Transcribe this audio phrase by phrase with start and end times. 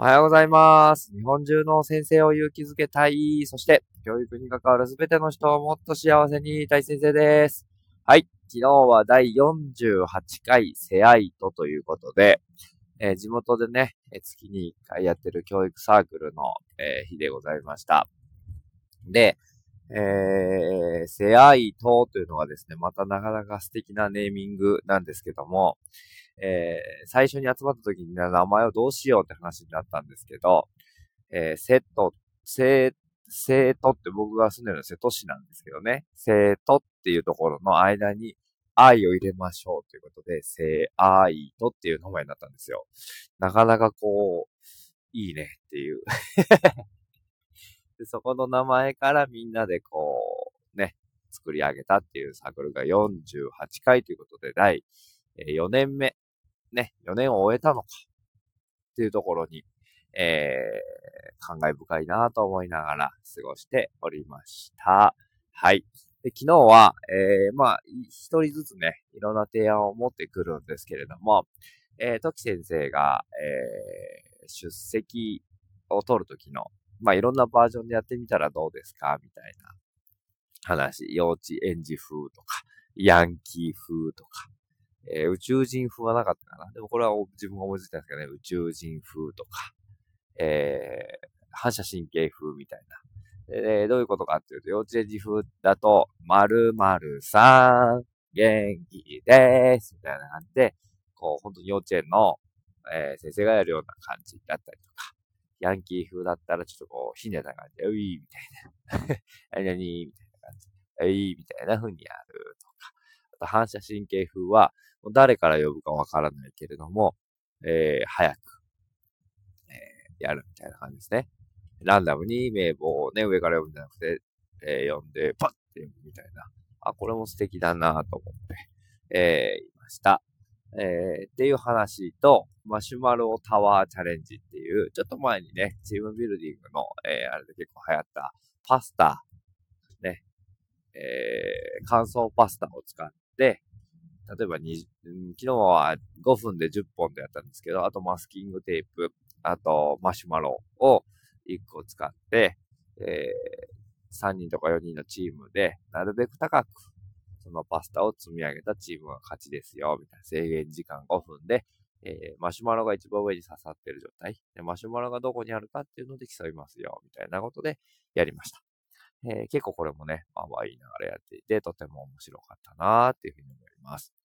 [0.00, 1.12] おはようございます。
[1.14, 3.42] 日本中の先生を勇気づけたい。
[3.44, 7.66] そして、教育に関わるすべての人をもっと幸せにたい先生です。
[8.06, 8.26] はい。
[8.48, 10.06] 昨日は第48
[10.42, 12.40] 回セアイトということで、
[12.98, 16.44] えー、地元でね、月に1回やってる教育サークルの、
[16.78, 18.08] えー、日でございました。
[19.06, 19.36] で、
[19.94, 25.76] えー、セアイトというのがですね、またなかなか素敵なネーミングなんですけども、
[26.42, 30.68] えー、最初に集まった時に名前をどうしようって話になったんですけど、
[31.30, 32.14] えー、セット、
[32.44, 32.94] セ、
[33.28, 38.34] 生徒って僕が住んでるの瀬戸市なんですけどね、生徒っていうところの間に
[38.74, 42.86] 愛を入れましょうということで、聖愛とっていう名前になったんですよ。
[43.38, 44.66] なかなかこう、
[45.12, 46.00] いいねっていう
[47.98, 48.06] で。
[48.06, 50.96] そこの名前からみんなでこう、ね、
[51.30, 53.50] 作り上げたっていうサークルが48
[53.84, 54.84] 回ということで、第
[55.38, 56.16] 4年目
[56.72, 57.88] ね、4年を終えたのか
[58.92, 59.64] っていうところに、
[60.12, 65.14] えー、感慨深いなと思いながら過ごしておりました。
[65.52, 65.84] はい。
[66.22, 71.46] で昨日は、えー、まあ、一人ずつね、いろんな提案を持ってくるんですけれども、
[71.98, 75.42] えー、時先生が、えー、出席
[75.88, 76.64] を取るときの、
[77.00, 79.74] まあ、いろんなバージョンでやってみたらどうですかみたいな
[80.64, 82.62] 話、幼稚園児風とか、
[82.96, 84.48] ヤンキー風とか、
[85.08, 86.70] えー、宇宙人風はなかったかな。
[86.72, 89.72] でもこれは自分が思いついたんですけどね、宇宙人風とか、
[90.38, 92.96] えー、反射神経風みたいな。
[93.52, 100.74] えー、どういうことかっていうと、幼稚園児風だと、〇〇さん、元気です、みたいな感じで、
[101.14, 102.36] こう、本当に幼稚園の、
[102.92, 105.14] えー、先生がやるような感じだったりとか、
[105.58, 109.16] ヤンキー風だったらちょっとこう、ひねた感じで、ういみたいな。
[109.50, 112.74] 何々みたいな感じで、ういみたいな風にやるとか。
[113.34, 114.72] あと反射神経風は、
[115.12, 117.14] 誰から呼ぶかわからないけれども、
[117.64, 118.36] えー、早く、
[119.68, 121.28] えー、やるみたいな感じですね。
[121.82, 124.22] ランダムに名簿をね、上から読むんじゃなくて、
[124.66, 126.44] えー、読んで、パッて読むみたいな。
[126.82, 128.46] あ、これも素敵だなと思っ
[129.08, 130.22] て、えー、いました。
[130.78, 138.32] えー、っていう話と、マシュマロタワーチャレンジっていう、ちょっと前にね、チームビルディングの、えー、あれで結構流行った
[138.68, 139.24] パスタ、
[140.02, 140.22] ね、
[140.94, 143.62] えー、乾燥パスタを使って、
[144.38, 144.64] 例えば、昨
[145.36, 151.04] 日は5分で10本でやったんですけど、あとマスキングテープ、あとマシュマロを
[151.48, 152.56] 1個使って、
[153.00, 156.68] えー、3人とか4人のチームで、なるべく高く、
[157.42, 161.64] そのパスタを積み上げたチームが勝ちですよ、みたいな制限時間5分で、
[162.02, 167.78] えー、マシュマロが一番上に刺さってる状態で、マシュマロがどこにあるかっていうので競いますよ、みたいなことで
[168.14, 168.62] やりました。
[169.24, 174.19] えー、結構これもね、まあまあいいながらやっていて、とても面白かったなーっていうふうに思います。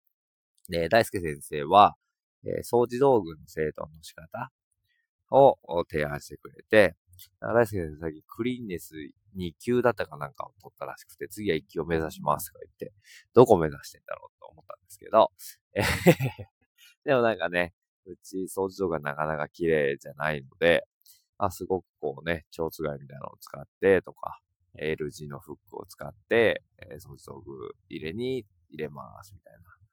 [0.69, 1.95] で、大輔先生は、
[2.43, 4.51] えー、掃除道具の整頓の仕方
[5.31, 5.57] を
[5.89, 6.95] 提案してくれて、
[7.39, 8.93] 大輔先生先クリーンネス
[9.37, 12.93] 2級だったかなんかを取ったらしくて、次は1級を目指しますとか言って、
[13.33, 15.31] どこ目指してんだろうと思ったんですけど、
[15.73, 15.81] え
[17.05, 17.73] でもなんかね、
[18.05, 20.85] うち掃除道具がなかなか綺麗じゃないので、
[21.37, 24.39] あ、すごくこうね、蝶つがいみたいなのを使ってとか、
[24.77, 29.84] L 字のフックを使って、えー、掃除道具入れに入れますみたいな。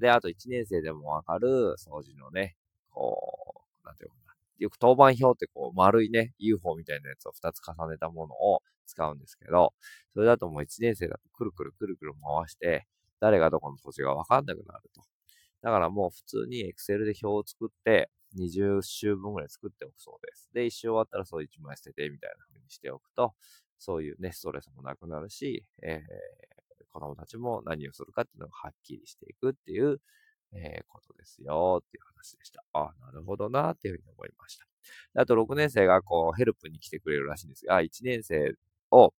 [0.00, 2.56] で、あと1年生でもわかる掃除のね、
[2.90, 4.34] こう、なんていうかな。
[4.58, 9.72] よく当番表ってこう丸いね、UFO みたいなやつを2つ重ねたものを使うんですけど、
[10.12, 12.86] それだともう1年生だとくるくるくるくる回して、
[13.20, 15.02] 誰がどこの土地がわかんなくなると。
[15.62, 20.48] だからもう普通に Excel で表を作って、20週分ぐらい作っておくそうです。
[20.54, 23.34] で、一周終わったらそう1枚捨ててみたいな風にしておくと、
[23.78, 26.02] そういうね、ストレスもなくなるし、え
[26.92, 30.00] 子供たちも何をするかっていうのがはっきりしていくっていう、
[30.52, 32.64] えー、ことですよっていう話でした。
[32.72, 34.66] あなるほどなっていうふうに思いました。
[35.14, 38.54] あと6年生がこうヘルプに来てくれるらしいんですが、1年生
[38.90, 39.12] を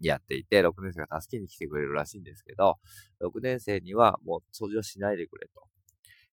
[0.00, 2.78] やっていて、6年生が助けに来てくれるらしいんですけど、
[3.20, 5.62] 6年生にはもう掃除をしないでくれと。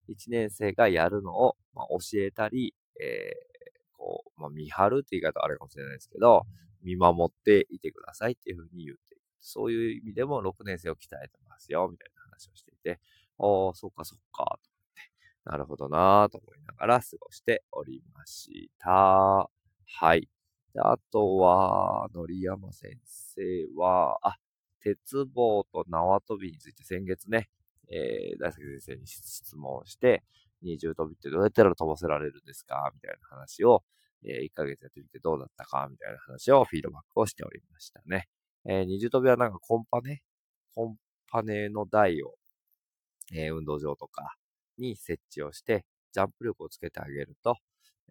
[0.10, 6.48] 1年生がやるのを、まあ、教えたり、えー、こう、まあ、見張るって言い方あれかもしれないですけど、
[6.82, 8.98] 見守っていてくださいっていうふうに言っ
[9.42, 13.00] そういう意味でも6年生を鍛えてますよ、みたいな話をしていて、
[13.38, 14.60] おー、そっかそっか、と思っ
[14.94, 15.02] て、
[15.46, 19.50] なるほどなぁと思いながら過ごしておりました。
[19.86, 20.30] はい。
[20.78, 23.42] あとは、のりやま先生
[23.76, 24.38] は、あ、
[24.82, 27.50] 鉄棒と縄跳びについて先月ね、
[27.92, 30.24] えー、大輔先生に質問して、
[30.62, 33.84] 二重跳びってどうやったら飛ばせられるんですかみたいな話を、
[34.24, 38.28] えー、1ヶ月やってみてどうだったかみたいな話をフィードバックをしておりましたね。
[38.66, 40.22] えー、二重跳びはなんかコンパネ
[40.74, 40.96] コン
[41.32, 42.34] パネの台を、
[43.34, 44.36] えー、運動場とか
[44.78, 47.56] に設置をして、ジャンプ力をつけてあげると、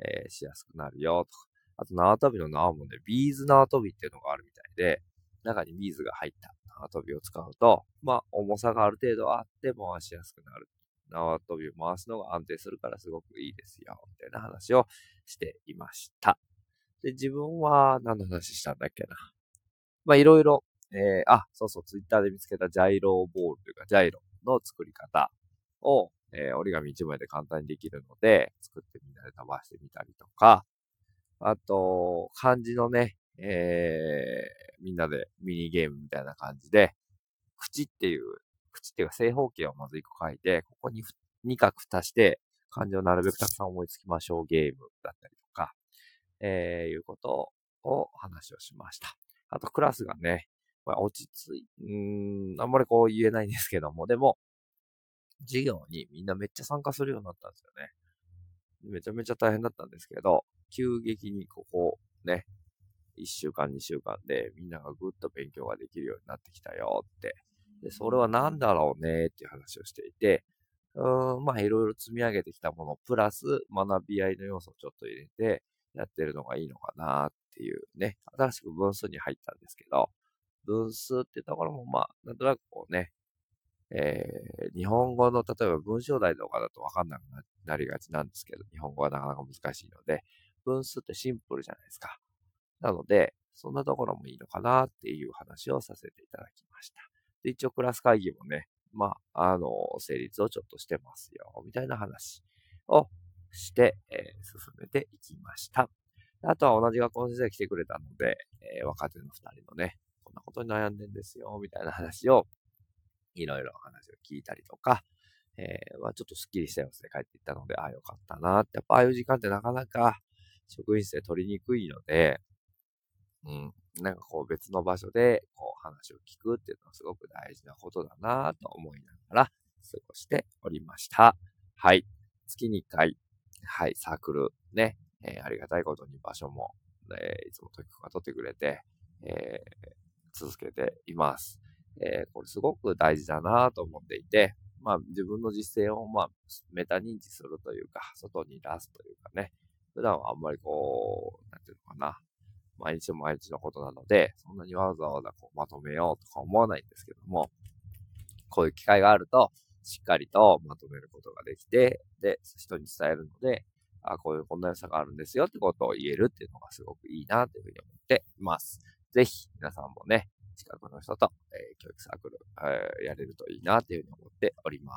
[0.05, 1.45] えー、しやすくなるよ、とか。
[1.81, 5.01] あと縄跳びの縄もね、ビーズ縄跳びっていうのがあるみたいで、
[5.45, 10.69] 中にビーズが入った縄跳びを使うと、まあ、重さがある程度あって回しやすくなる。
[11.11, 14.87] 縄跳びを回すのが安定するからすごくいいですよ、みたいな話を
[15.25, 16.39] していました。
[17.03, 19.17] で、自分は何の話したんだっけな。
[20.09, 25.31] まあ、いろいろ、えー、あ、そうそう、ツイッターで見つけたジャイロボールというか、ジャイロの作り方
[25.83, 30.65] を、えー、折り紙1枚で簡単にできるので、作ってみんなで飛ばしてみたりとか、
[31.41, 36.95] あと、漢字のね、えー、みんなでミニゲームみたいな感じで、
[37.59, 38.23] 口っていう、
[38.73, 41.05] 口っていうか正方形をまず1個書いて、ここに
[41.45, 42.41] 2画足して、
[42.71, 45.75] 漢字をなるべくたくさん思いつきましょうゲームだったりとか、
[46.41, 47.53] えー、いうこと
[47.83, 49.28] を話をしました。
[49.51, 50.49] あとクラスがね、
[50.85, 54.39] まあ、落ち着い、うん、あんまりこう言えないんですけども、でも、
[55.47, 57.93] 授業にみんなめっちゃ参加するようになったんですよね。
[58.91, 62.47] めちゃめちゃ大変だったんですけど、急激にここ、ね、
[63.19, 67.35] 1週間、2週間でみんながぐっと勉強ができるようになってきたよって。
[67.83, 70.45] で、それは何だろうねっていう話をしていて、
[70.95, 75.63] うん、まあいろいろ積み上げてきたもの、プラス学び合いの要素をちょっと入れて
[75.95, 80.11] やってるのがいいのかなっていうね、新しく分数に入ったんですけど、
[80.65, 83.13] 分数ってところもまあ、なんとなくこうね、
[83.91, 87.23] えー、日本語の、例えば文章題とかだとわかんなく
[87.65, 90.23] なりがちなんですけど、日本語はなかなか難しいので、
[90.65, 92.19] 分数ってシンプルじゃないですか。
[92.81, 97.01] なので、そんなところもいいのかなっていう話をさせていただきました。
[97.43, 99.69] で、一応クラス会議もね、まあ、あの、
[99.99, 102.43] 成立をちょっとしてますよ、みたいな話
[102.89, 103.09] を
[103.53, 105.89] して、えー、進めていきました。
[106.43, 112.47] あとは同じ学校の先生が来てくれたので、えー、若手の二人のね、こんなことに悩んでんですよ、みたいな話を
[113.35, 115.03] いろいろ話を聞いたりとか、
[115.57, 120.19] えー、まあ、ちょっとスッキリした様子で帰っていったので、ああ、よかったなって、やっぱああいう時間ってなかなか
[120.69, 122.41] 職員室で取りにくいので、
[123.45, 129.51] うん、なんかこう別の場所でこう話を聞くっていうのはすごく大事なことだなと思いながら過
[130.07, 131.37] ごしておりました。
[131.75, 132.05] はい。
[132.47, 133.17] 月に1回、
[133.65, 136.75] はい、サークルね、えー、ありがたいことに場所も、
[137.19, 138.83] えー、いつも時が取ってくれて、
[139.25, 141.61] えー、続けています。
[142.01, 146.31] えー、これすごく大事だなと思っていて、まあ自分の実践をまあ
[146.73, 149.53] メタ認知するというか、外に出すというかね、
[149.95, 152.19] 普段はあんまりこう、なんていうのかな、
[152.79, 157.51] 毎日毎日のことなので、そんなにわざわざこうまとめようとか思わないんですけども、
[158.49, 159.51] こういう機会があると、
[159.83, 163.65] しっかりとまとめることができて、で、人に伝えるので、
[164.03, 168.81] あこういうこんな良さがあるんですよってことを言えるっていうのがすごくいいなというふうに思っています。
[169.13, 174.93] ぜひ皆さんもね、近くの人と、えー、教育サークル、えー、やれるといいなというふうに思っておりま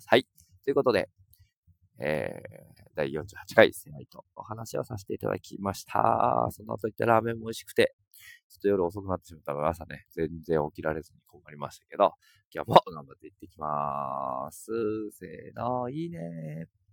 [0.00, 0.06] す。
[0.08, 0.26] はい。
[0.64, 1.08] ということで、
[1.98, 3.24] えー、第48
[3.54, 6.48] 回セナイトお話をさせていただきました。
[6.50, 7.94] その後行ってラーメンも美味しくて、
[8.48, 12.12] ちょっと夜遅くなってしまったの朝ね、全然起きられずに困りましたけど、
[12.52, 14.70] 今日も頑張って行ってきます。
[15.12, 16.83] せーの、いいねー